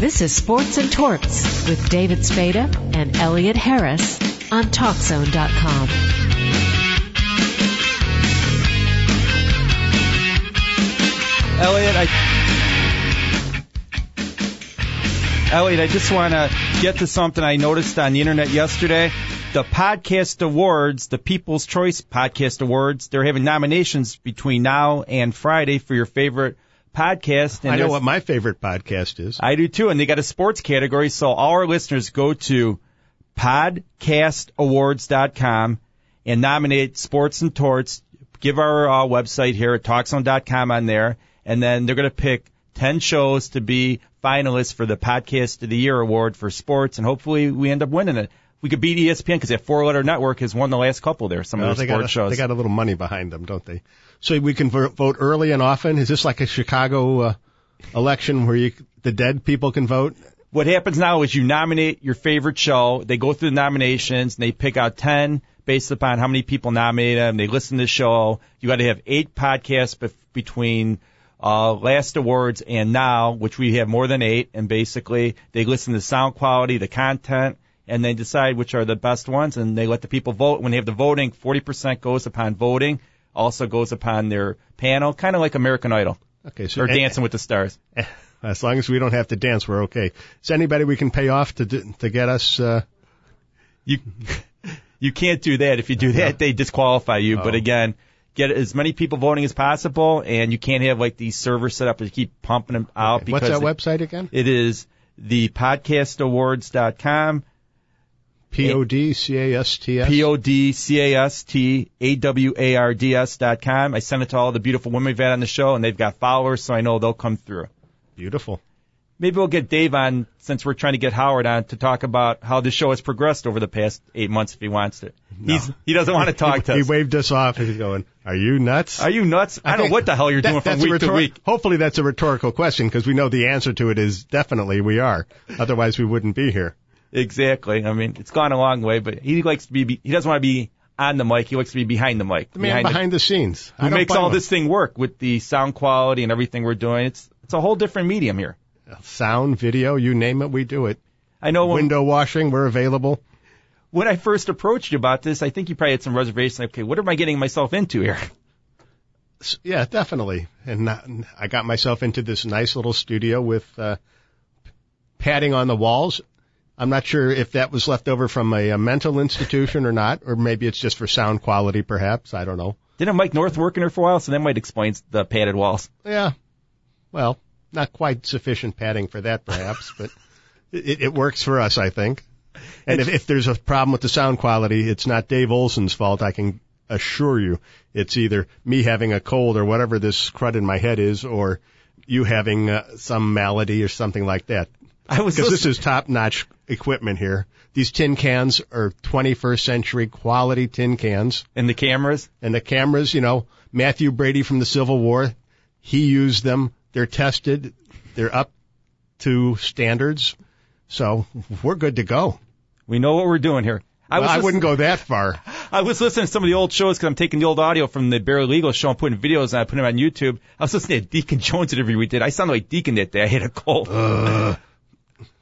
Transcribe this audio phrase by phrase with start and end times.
[0.00, 4.18] This is Sports and Torts with David Spada and Elliot Harris
[4.50, 5.88] on TalkZone.com.
[11.60, 12.06] Elliot, I
[15.52, 19.12] Elliot, I just want to get to something I noticed on the internet yesterday.
[19.52, 25.76] The Podcast Awards, the People's Choice Podcast Awards, they're having nominations between now and Friday
[25.76, 26.56] for your favorite
[26.94, 27.64] podcast.
[27.64, 29.38] And I know what my favorite podcast is.
[29.40, 31.08] I do too, and they got a sports category.
[31.08, 32.78] So all our listeners go to
[33.36, 35.78] podcastawards.com
[36.26, 38.02] and nominate sports and torts.
[38.40, 42.46] Give our uh, website here at talkzone.com on there, and then they're going to pick
[42.74, 47.06] 10 shows to be finalists for the Podcast of the Year award for sports, and
[47.06, 48.30] hopefully we end up winning it.
[48.62, 51.44] We could beat ESPN because that four-letter network has won the last couple there.
[51.44, 52.30] Some Well, of got, sports a, shows.
[52.30, 53.82] they got a little money behind them, don't they?
[54.20, 55.96] So we can vote, vote early and often.
[55.96, 57.34] Is this like a Chicago uh,
[57.94, 60.16] election where you the dead people can vote?
[60.52, 63.02] what happens now is you nominate your favorite show.
[63.04, 66.72] They go through the nominations and they pick out 10 based upon how many people
[66.72, 67.36] nominate them.
[67.36, 68.40] They listen to the show.
[68.58, 70.98] You got to have eight podcasts bef- between
[71.40, 74.50] uh, last awards and now, which we have more than eight.
[74.52, 77.56] And basically, they listen to sound quality, the content,
[77.90, 79.56] and they decide which are the best ones.
[79.58, 80.62] And they let the people vote.
[80.62, 83.00] When they have the voting, 40% goes upon voting,
[83.34, 86.16] also goes upon their panel, kind of like American Idol
[86.48, 87.78] Okay, so or and- Dancing with the Stars.
[88.42, 90.12] as long as we don't have to dance, we're okay.
[90.42, 92.58] Is anybody we can pay off to do- to get us?
[92.60, 92.80] Uh,
[93.84, 93.98] you
[94.98, 95.78] you can't do that.
[95.78, 97.36] If you do that, they disqualify you.
[97.36, 97.58] But Oh.
[97.58, 97.94] again,
[98.34, 101.88] get as many people voting as possible, and you can't have like these servers set
[101.88, 103.28] up to keep pumping them out.
[103.28, 104.28] what's because that website again?
[104.32, 104.86] It is
[105.18, 107.44] the podcastawards.com.
[108.50, 110.08] P O D C A S T S.
[110.08, 113.94] P O D C A S T A W A R D S dot com.
[113.94, 115.96] I sent it to all the beautiful women we've had on the show, and they've
[115.96, 117.66] got followers, so I know they'll come through.
[118.16, 118.60] Beautiful.
[119.20, 122.42] Maybe we'll get Dave on since we're trying to get Howard on to talk about
[122.42, 125.12] how the show has progressed over the past eight months if he wants to.
[125.44, 126.86] He's he doesn't want to talk to he us.
[126.86, 127.58] He waved us off.
[127.58, 129.60] He's going, "Are you nuts?" Are you nuts?
[129.64, 131.34] I, don't know what the hell you're that- doing from that's a to week.
[131.44, 134.98] Hopefully, that's a rhetorical question because we know the answer to it is definitely we
[134.98, 135.26] are.
[135.58, 136.74] Otherwise, we wouldn't be here.
[137.12, 137.84] Exactly.
[137.84, 140.00] I mean, it's gone a long way, but he likes to be.
[140.02, 141.48] He doesn't want to be on the mic.
[141.48, 142.52] He likes to be behind the mic.
[142.52, 143.72] The man behind, the, scenes.
[143.78, 144.32] I who makes all him.
[144.32, 147.06] this thing work with the sound quality and everything we're doing.
[147.06, 148.56] It's it's a whole different medium here.
[149.02, 151.00] sound, video, you name it, we do it.
[151.42, 153.20] I know when, Window washing, we're available.
[153.90, 156.58] when I first approached you about this, I think you probably had some reservations.
[156.58, 158.18] Like, okay, what am I getting myself into here?
[159.62, 160.48] Yeah, definitely.
[160.66, 163.96] And not- I got myself into this nice little studio with uh,
[165.18, 166.20] padding on the walls.
[166.80, 170.22] I'm not sure if that was left over from a, a mental institution or not,
[170.24, 172.32] or maybe it's just for sound quality, perhaps.
[172.32, 172.74] I don't know.
[172.96, 174.20] Didn't Mike North work in there for a while?
[174.20, 175.90] So that might explain the padded walls.
[176.06, 176.32] Yeah.
[177.12, 177.38] Well,
[177.70, 180.10] not quite sufficient padding for that, perhaps, but
[180.72, 182.24] it, it works for us, I think.
[182.86, 186.22] And if, if there's a problem with the sound quality, it's not Dave Olson's fault.
[186.22, 187.60] I can assure you,
[187.92, 191.60] it's either me having a cold or whatever this crud in my head is, or
[192.06, 194.70] you having uh, some malady or something like that.
[195.10, 197.46] I was Because this is top-notch equipment here.
[197.74, 201.44] These tin cans are 21st century quality tin cans.
[201.54, 202.28] and the cameras.
[202.40, 205.34] And the cameras, you know, Mathew Brady from the Civil War,
[205.80, 206.72] he used them.
[206.92, 207.74] They're tested.
[208.14, 208.52] They're up
[209.20, 210.36] to standards.
[210.88, 211.26] So
[211.62, 212.38] we're good to go.
[212.86, 213.82] We know what we're doing here.
[214.10, 215.40] I I, was I wouldn't go that far.
[215.72, 217.86] I was listening to some of the old shows because I'm taking the old audio
[217.86, 220.38] from the Barely Legal show and putting videos and I put them on YouTube.
[220.58, 222.22] I was listening to Deacon Jones interview we did.
[222.22, 223.22] I sounded like Deacon that day.
[223.22, 223.88] I had a cold.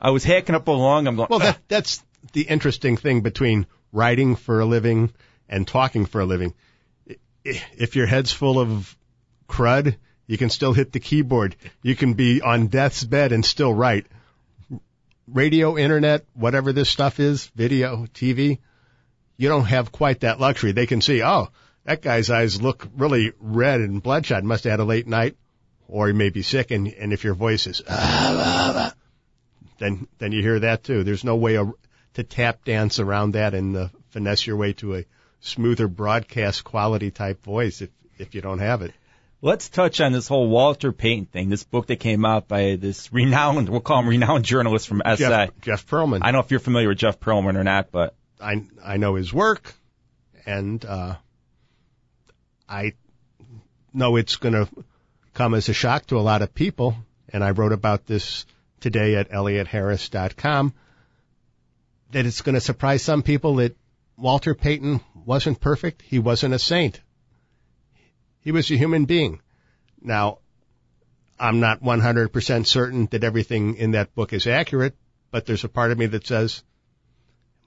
[0.01, 1.07] I was hacking up along.
[1.07, 1.29] I'm going.
[1.31, 1.63] Well, that, ah.
[1.69, 2.03] that's
[2.33, 5.13] the interesting thing between writing for a living
[5.49, 6.55] and talking for a living.
[7.45, 8.97] If your head's full of
[9.49, 9.97] crud,
[10.27, 11.57] you can still hit the keyboard.
[11.83, 14.07] You can be on death's bed and still write.
[15.27, 18.59] Radio, internet, whatever this stuff is, video, TV,
[19.37, 20.73] you don't have quite that luxury.
[20.73, 21.49] They can see, oh,
[21.85, 24.45] that guy's eyes look really red and bloodshot.
[24.45, 25.37] Must have had a late night,
[25.87, 26.71] or he may be sick.
[26.71, 28.95] And, and if your voice is, "Ah, ah, ah
[29.79, 31.05] then then you hear that too.
[31.05, 31.73] There's no way a,
[32.15, 35.05] to tap dance around that and uh, finesse your way to a
[35.41, 38.93] smoother broadcast quality type voice if if you don't have it.
[39.41, 41.49] Let's touch on this whole Walter Payton thing.
[41.49, 45.17] This book that came out by this renowned, we'll call him renowned journalist from SI.
[45.17, 46.23] Jeff, Jeff Pearlman.
[46.23, 49.15] I don't know if you're familiar with Jeff Pearlman or not, but I I know
[49.15, 49.75] his work,
[50.45, 51.15] and uh,
[52.69, 52.95] I
[53.93, 54.69] know it's going to
[55.35, 56.97] come as a shock to a lot of people.
[57.31, 58.45] And I wrote about this
[58.81, 60.75] today at ElliotHarris.com
[62.11, 63.77] that it's going to surprise some people that
[64.17, 66.03] Walter Payton wasn't perfect.
[66.03, 67.01] He wasn't a saint.
[68.41, 69.41] He was a human being.
[70.01, 70.39] Now,
[71.39, 74.97] I'm not 100% certain that everything in that book is accurate,
[75.31, 76.63] but there's a part of me that says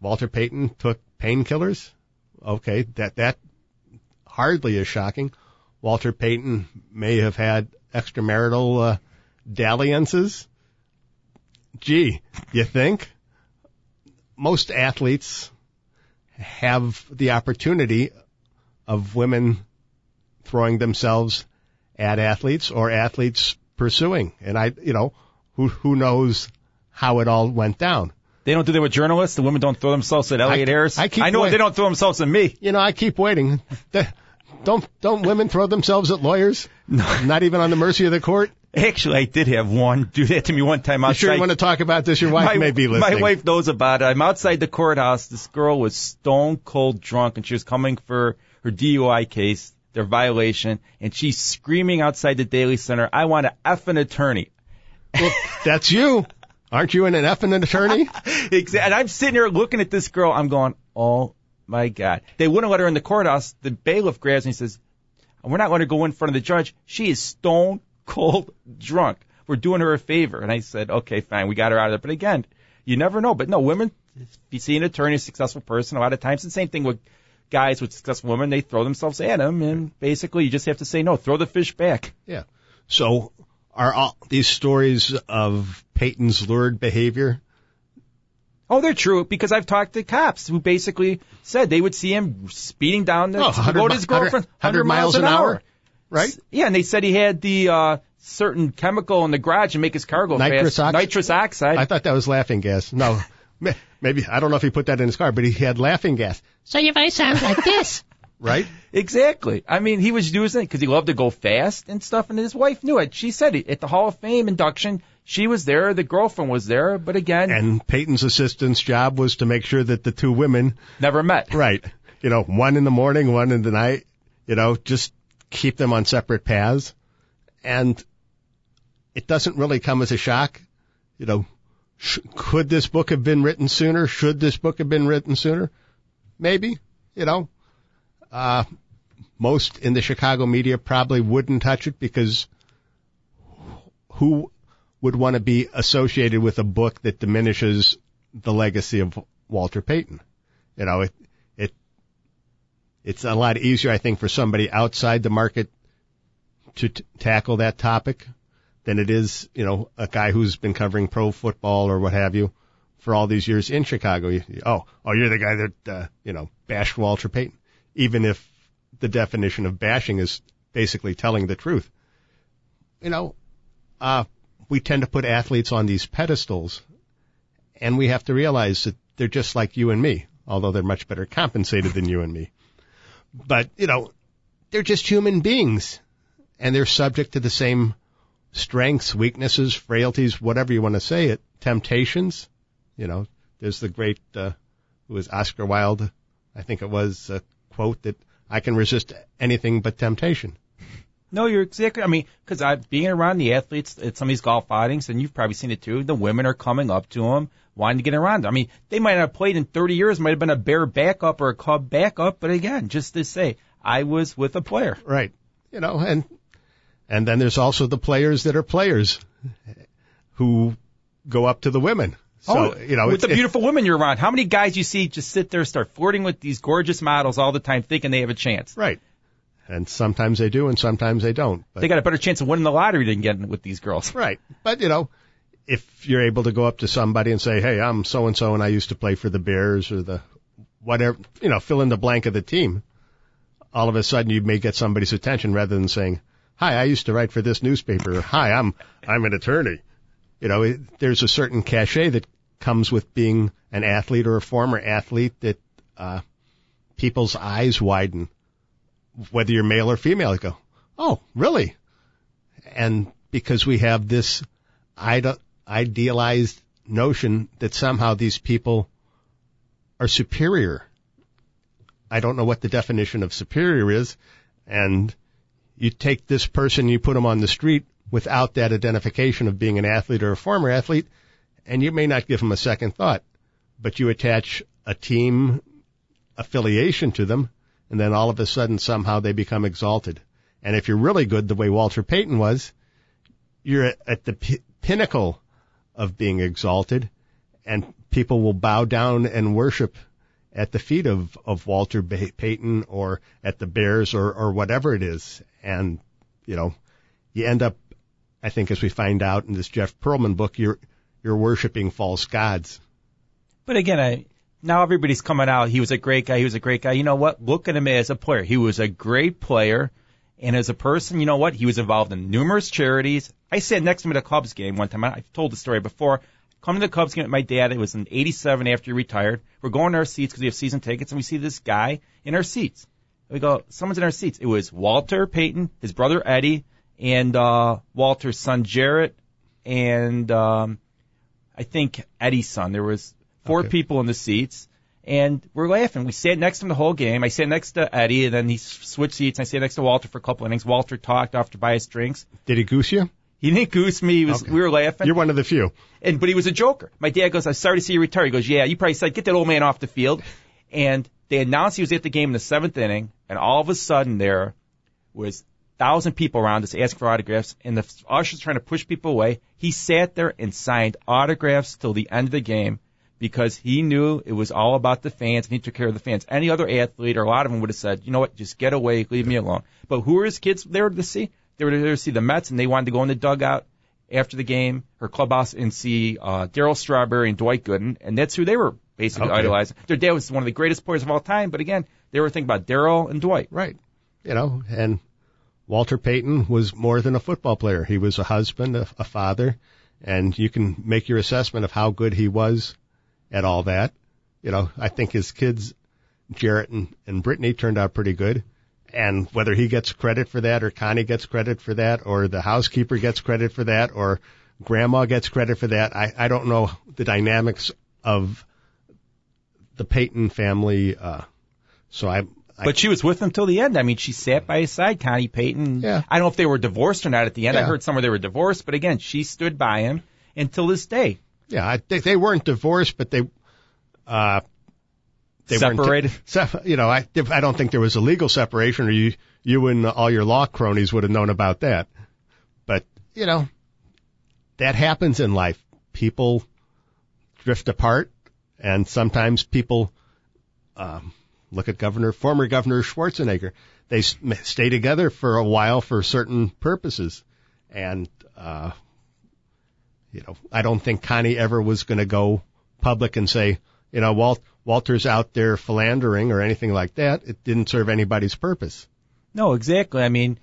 [0.01, 1.91] Walter Payton took painkillers.
[2.43, 3.37] Okay, that that
[4.25, 5.31] hardly is shocking.
[5.81, 8.97] Walter Payton may have had extramarital uh,
[9.51, 10.47] dalliances.
[11.79, 12.21] Gee,
[12.51, 13.09] you think?
[14.37, 15.51] Most athletes
[16.33, 18.09] have the opportunity
[18.87, 19.59] of women
[20.43, 21.45] throwing themselves
[21.97, 24.33] at athletes or athletes pursuing.
[24.41, 25.13] And I, you know,
[25.53, 26.49] who who knows
[26.89, 28.11] how it all went down.
[28.43, 29.35] They don't do that with journalists.
[29.35, 30.97] The women don't throw themselves at Elliot I- Harris.
[30.97, 32.55] I keep I know wait- they don't throw themselves at me.
[32.59, 33.61] You know, I keep waiting.
[34.63, 36.69] Don't don't women throw themselves at lawyers?
[36.87, 37.23] No.
[37.23, 38.51] Not even on the mercy of the court.
[38.75, 41.17] Actually, I did have one do that to me one time You outside.
[41.19, 42.21] sure you want to talk about this?
[42.21, 43.15] Your wife my, may be listening.
[43.17, 44.05] my wife knows about it.
[44.05, 45.27] I'm outside the courthouse.
[45.27, 50.05] This girl was stone cold drunk, and she was coming for her DUI case, their
[50.05, 54.51] violation, and she's screaming outside the Daley Center, "I want an effing attorney."
[55.13, 55.31] Well,
[55.65, 56.25] that's you.
[56.71, 58.05] Aren't you an effing attorney?
[58.25, 60.31] Exa- And I'm sitting here looking at this girl.
[60.31, 61.35] I'm going, "Oh
[61.67, 63.53] my God!" They wouldn't let her in the courthouse.
[63.63, 64.79] The bailiff grabs me and says,
[65.43, 66.73] "We're not going to go in front of the judge.
[66.85, 67.81] She is stone
[68.11, 69.17] cold drunk.
[69.47, 71.47] We're doing her a favor." And I said, "Okay, fine.
[71.47, 72.45] We got her out of there." But again,
[72.85, 73.33] you never know.
[73.33, 76.43] But no, women, if you see an attorney, a successful person, a lot of times
[76.43, 76.99] the same thing with
[77.49, 78.49] guys with successful women.
[78.49, 81.17] They throw themselves at them, and basically you just have to say no.
[81.17, 82.13] Throw the fish back.
[82.25, 82.43] Yeah.
[82.87, 83.31] So
[83.73, 87.41] are all these stories of Payton's lurid behavior?
[88.69, 92.47] Oh, they're true because I've talked to cops who basically said they would see him
[92.49, 95.61] speeding down the Oh, to go to his mi- 100 girlfriend 100 miles an hour,
[96.11, 96.37] right?
[96.51, 99.93] Yeah, and they said he had the uh certain chemical in the garage and make
[99.95, 100.79] his car go Nitrous fast.
[100.79, 101.77] ox- Nitrous oxide.
[101.79, 102.93] I thought that was laughing gas.
[102.93, 103.19] No,
[104.01, 106.15] maybe I don't know if he put that in his car, but he had laughing
[106.15, 108.03] gas, So your voice sounds like this.
[108.39, 108.67] right?
[108.93, 109.63] exactly.
[109.67, 112.37] I mean, he was using it because he loved to go fast and stuff, and
[112.39, 113.13] his wife knew it.
[113.13, 115.01] She said it at the Hall of Fame induction.
[115.23, 115.93] She was there.
[115.93, 120.03] The girlfriend was there, but again, And Payton's assistant's job was to make sure that
[120.03, 121.53] the two women, never met.
[121.53, 121.83] right,
[122.21, 124.05] you know, one in the morning, one in the night,
[124.47, 125.13] you know, just
[125.51, 126.95] keep them on separate paths.
[127.63, 128.03] And
[129.13, 130.59] it doesn't really come as a shock,
[131.19, 131.45] you know,
[131.97, 134.07] sh- could this book have been written sooner?
[134.07, 135.69] Should this book have been written sooner?
[136.39, 136.79] Maybe,
[137.13, 137.49] you know,
[138.31, 138.63] uh,
[139.37, 142.47] most in the Chicago media probably wouldn't touch it because
[144.13, 144.51] who
[145.01, 147.97] would want to be associated with a book that diminishes
[148.33, 149.19] the legacy of
[149.49, 150.21] Walter Payton?
[150.77, 151.13] You know, it,
[153.03, 155.69] it's a lot easier, I think, for somebody outside the market
[156.75, 158.27] to t- tackle that topic
[158.83, 162.35] than it is, you know, a guy who's been covering pro football or what have
[162.35, 162.51] you
[162.99, 164.29] for all these years in Chicago.
[164.29, 167.57] You, oh, oh, you're the guy that, uh, you know, bashed Walter Payton.
[167.95, 168.47] Even if
[168.99, 170.41] the definition of bashing is
[170.73, 171.89] basically telling the truth.
[173.01, 173.35] You know,
[173.99, 174.25] uh,
[174.69, 176.81] we tend to put athletes on these pedestals
[177.75, 181.07] and we have to realize that they're just like you and me, although they're much
[181.07, 182.51] better compensated than you and me.
[183.33, 184.11] But, you know,
[184.71, 185.99] they're just human beings
[186.59, 187.95] and they're subject to the same
[188.51, 192.49] strengths, weaknesses, frailties, whatever you want to say it, temptations.
[192.97, 193.27] You know,
[193.59, 194.51] there's the great, uh,
[195.07, 196.11] who was Oscar Wilde,
[196.55, 197.41] I think it was a
[197.73, 198.17] quote that
[198.49, 200.57] I can resist anything but temptation.
[201.31, 202.03] No, you're exactly.
[202.03, 205.21] I mean, because I being around the athletes at some of these golf outings, and
[205.21, 206.03] you've probably seen it too.
[206.03, 208.43] The women are coming up to them, wanting to get around.
[208.43, 208.49] Them.
[208.49, 210.85] I mean, they might not have played in 30 years, might have been a Bear
[210.85, 214.97] backup or a Cub backup, but again, just to say, I was with a player.
[215.05, 215.31] Right.
[215.71, 216.25] You know, and
[217.07, 219.19] and then there's also the players that are players
[220.35, 220.75] who
[221.27, 222.15] go up to the women.
[222.41, 225.07] So, oh, you know, with the beautiful women you're around, how many guys you see
[225.07, 228.31] just sit there, start flirting with these gorgeous models all the time, thinking they have
[228.31, 228.75] a chance?
[228.75, 228.99] right.
[229.71, 231.63] And sometimes they do and sometimes they don't.
[231.73, 234.13] But They got a better chance of winning the lottery than getting with these girls.
[234.13, 234.37] Right.
[234.63, 235.09] But, you know,
[235.65, 238.53] if you're able to go up to somebody and say, hey, I'm so and so
[238.53, 240.21] and I used to play for the Bears or the
[240.83, 242.83] whatever, you know, fill in the blank of the team,
[243.73, 246.19] all of a sudden you may get somebody's attention rather than saying,
[246.55, 248.17] hi, I used to write for this newspaper.
[248.17, 248.75] Or, hi, I'm,
[249.07, 249.79] I'm an attorney.
[250.41, 252.27] You know, it, there's a certain cachet that
[252.59, 255.61] comes with being an athlete or a former athlete that,
[255.95, 256.19] uh,
[256.97, 258.27] people's eyes widen,
[259.31, 260.31] whether you're male or female.
[260.31, 260.57] They go,
[260.97, 261.75] oh, really?
[262.75, 264.43] and because we have this
[265.67, 268.89] idealized notion that somehow these people
[269.99, 270.83] are superior.
[272.09, 274.17] I don't know what the definition of superior is,
[274.67, 275.13] and
[275.77, 279.79] you take this person, you put them on the street without that identification of being
[279.79, 281.07] an athlete or a former athlete,
[281.65, 283.23] and you may not give them a second thought,
[283.79, 285.61] but you attach a team
[286.37, 287.49] affiliation to them,
[287.91, 290.21] and then all of a sudden somehow they become exalted.
[290.63, 292.71] And if you're really good the way Walter Payton was,
[293.63, 295.41] you're at, the p- pinnacle
[295.93, 297.09] of being exalted,
[297.65, 299.97] and people will bow down and worship
[300.53, 305.03] at the feet of of Walter Payton or at the Bears or or whatever it
[305.03, 305.99] is, and
[306.45, 306.73] you know,
[307.33, 307.77] you end up,
[308.41, 310.79] I think, as we find out in this Jeff Pearlman book, you're
[311.23, 312.79] you're worshiping false gods.
[313.65, 314.25] But again, I
[314.63, 315.69] now everybody's coming out.
[315.69, 316.37] He was a great guy.
[316.37, 316.93] He was a great guy.
[316.93, 317.43] You know what?
[317.43, 318.43] Look at him as a player.
[318.43, 319.91] He was a great player.
[320.39, 321.53] And as a person, you know what?
[321.53, 323.31] He was involved in numerous charities.
[323.51, 325.03] I sat next to him at a Cubs game one time.
[325.03, 326.21] I've told the story before.
[326.61, 327.71] Coming to the Cubs game with my dad.
[327.71, 329.41] It was in 87 after he retired.
[329.61, 332.01] We're going to our seats because we have season tickets and we see this guy
[332.23, 332.87] in our seats.
[333.29, 334.39] We go, someone's in our seats.
[334.39, 336.65] It was Walter Payton, his brother Eddie,
[336.99, 339.17] and, uh, Walter's son Jarrett,
[339.65, 340.79] and, um,
[341.57, 342.73] I think Eddie's son.
[342.73, 343.13] There was
[343.45, 343.69] four Okay.
[343.69, 344.67] people in the seats,
[345.03, 346.03] and we're laughing.
[346.05, 347.23] We sat next to him the whole game.
[347.23, 349.39] I sat next to Eddie, and then he switched seats.
[349.39, 350.65] I sat next to Walter for a couple innings.
[350.65, 352.25] Walter talked after buy us drinks.
[352.45, 353.09] Did he goose you?
[353.39, 354.17] He didn't goose me.
[354.17, 354.51] He was, Okay.
[354.51, 355.07] We were laughing.
[355.07, 355.71] You're one of the few.
[356.03, 356.91] And but he was a joker.
[356.99, 359.13] My dad goes, "I'm sorry to see you retire." He goes, "Yeah." You probably said,
[359.15, 360.21] "Get that old man off the field."
[360.71, 363.69] And they announced he was at the game in the seventh inning, and all of
[363.69, 364.53] a sudden there
[365.15, 365.43] was
[365.79, 369.39] thousand people around us asking for autographs, and the ushers trying to push people away.
[369.57, 372.79] He sat there and signed autographs till the end of the game
[373.21, 375.99] because he knew it was all about the fans and he took care of the
[375.99, 376.25] fans.
[376.27, 378.57] Any other athlete or a lot of them would have said, you know what, just
[378.57, 379.61] get away, leave me alone.
[379.87, 381.29] But who were his kids there to see?
[381.57, 383.65] They were there to see the Mets and they wanted to go in the dugout
[384.11, 388.33] after the game or clubhouse and see uh, Darryl Strawberry and Dwight Gooden, and that's
[388.35, 389.37] who they were basically Okay.
[389.37, 389.77] idolizing.
[389.85, 392.31] Their dad was one of the greatest players of all time, but again, they were
[392.31, 393.49] thinking about Daryl and Dwight.
[393.51, 393.77] Right.
[394.23, 394.99] You know, and
[395.67, 397.83] Walter Payton was more than a football player.
[397.83, 399.57] He was a husband, a, a father,
[400.03, 402.75] and you can make your assessment of how good he was
[403.31, 403.93] at all that.
[404.41, 405.73] You know, I think his kids,
[406.31, 408.43] Jarrett and, and Brittany, turned out pretty good.
[408.93, 412.41] And whether he gets credit for that or Connie gets credit for that or the
[412.41, 414.19] housekeeper gets credit for that or
[414.61, 417.71] grandma gets credit for that, I, I don't know the dynamics
[418.03, 418.45] of
[419.77, 420.97] the Payton family.
[420.97, 421.21] Uh,
[421.89, 422.19] so I,
[422.57, 423.77] I But she was with him till the end.
[423.77, 425.81] I mean, she sat by his side, Connie Payton.
[425.81, 426.01] Yeah.
[426.09, 427.57] I don't know if they were divorced or not at the end.
[427.57, 430.03] I heard somewhere they were divorced, but again, she stood by him
[430.35, 431.19] until this day.
[431.51, 433.27] Yeah, I think they weren't divorced, but they,
[434.07, 434.41] uh,
[435.47, 436.11] they Separated?
[436.35, 439.67] Weren't you know, I, I don't think there was a legal separation, or you, you
[439.67, 441.87] and all your law cronies would have known about that.
[442.65, 443.49] But you know,
[444.57, 445.61] that happens in life.
[445.91, 446.43] People
[447.43, 448.11] drift apart,
[448.59, 449.91] and sometimes people,
[450.77, 451.11] um,
[451.51, 453.51] look at Governor, former Governor Schwarzenegger.
[453.89, 457.25] They stay together for a while for certain purposes,
[457.69, 458.71] and uh,
[460.11, 462.41] you know, I don't think Connie ever was going to go
[462.81, 463.59] public and say,
[463.91, 467.21] you know, Walt, Walter's out there philandering or anything like that.
[467.25, 468.87] It didn't serve anybody's purpose.
[469.33, 470.01] No, exactly.
[470.03, 470.39] I mean,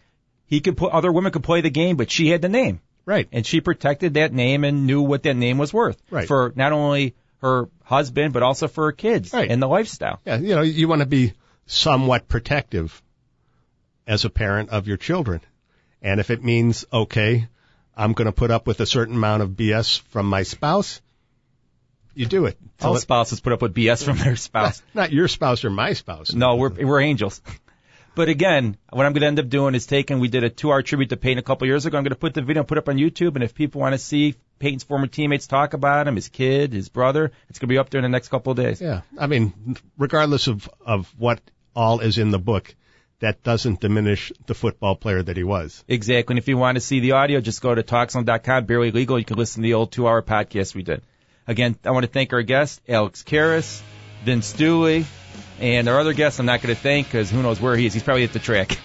[0.46, 3.28] he could put other women could play the game, but she had the name, Right.
[3.32, 6.26] and she protected that name and knew what that name was worth Right.
[6.26, 9.50] for not only her husband but also for her kids Right.
[9.50, 10.20] and the lifestyle.
[10.24, 10.38] Yeah.
[10.38, 11.32] You know, you want to be
[11.66, 13.00] somewhat protective
[14.06, 15.40] as a parent of your children.
[16.02, 17.48] And if it means, okay,
[17.98, 21.02] I'm going to put up with a certain amount of BS from my spouse,
[22.14, 22.58] you do it.
[22.80, 24.82] All it- spouses put up with BS from their spouse.
[24.94, 26.32] not your spouse or my spouse.
[26.32, 27.40] No, we're we're angels.
[28.14, 30.18] But again, what I'm going to end up doing is taking.
[30.18, 31.96] We did a two-hour tribute to Payton a couple years ago.
[31.98, 33.36] I'm going to put the video and put it up on YouTube.
[33.36, 36.88] And if people want to see Payton's former teammates talk about him, his kid, his
[36.88, 38.80] brother, it's going to be up there in the next couple of days.
[38.80, 39.02] Yeah.
[39.16, 41.40] I mean, regardless of, of what
[41.76, 42.74] all is in the book,
[43.20, 45.84] that doesn't diminish the football player that he was.
[45.88, 46.34] Exactly.
[46.34, 49.18] And if you want to see the audio, just go to talkzone.com, barely legal.
[49.18, 51.02] You can listen to the old two-hour podcast we did.
[51.46, 53.80] Again, I want to thank our guests, Alex Karras,
[54.24, 55.06] Vince Dooley,
[55.58, 57.94] and our other guests I'm not going to thank because who knows where he is.
[57.94, 58.78] He's probably at the track.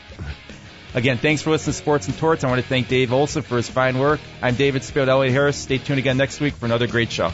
[0.96, 2.44] Again, thanks for listening to Sports and Torts.
[2.44, 4.20] I want to thank Dave Olson for his fine work.
[4.42, 5.58] I'm David Spiel, Elliot Harris.
[5.58, 7.32] Stay tuned again next week for another great show.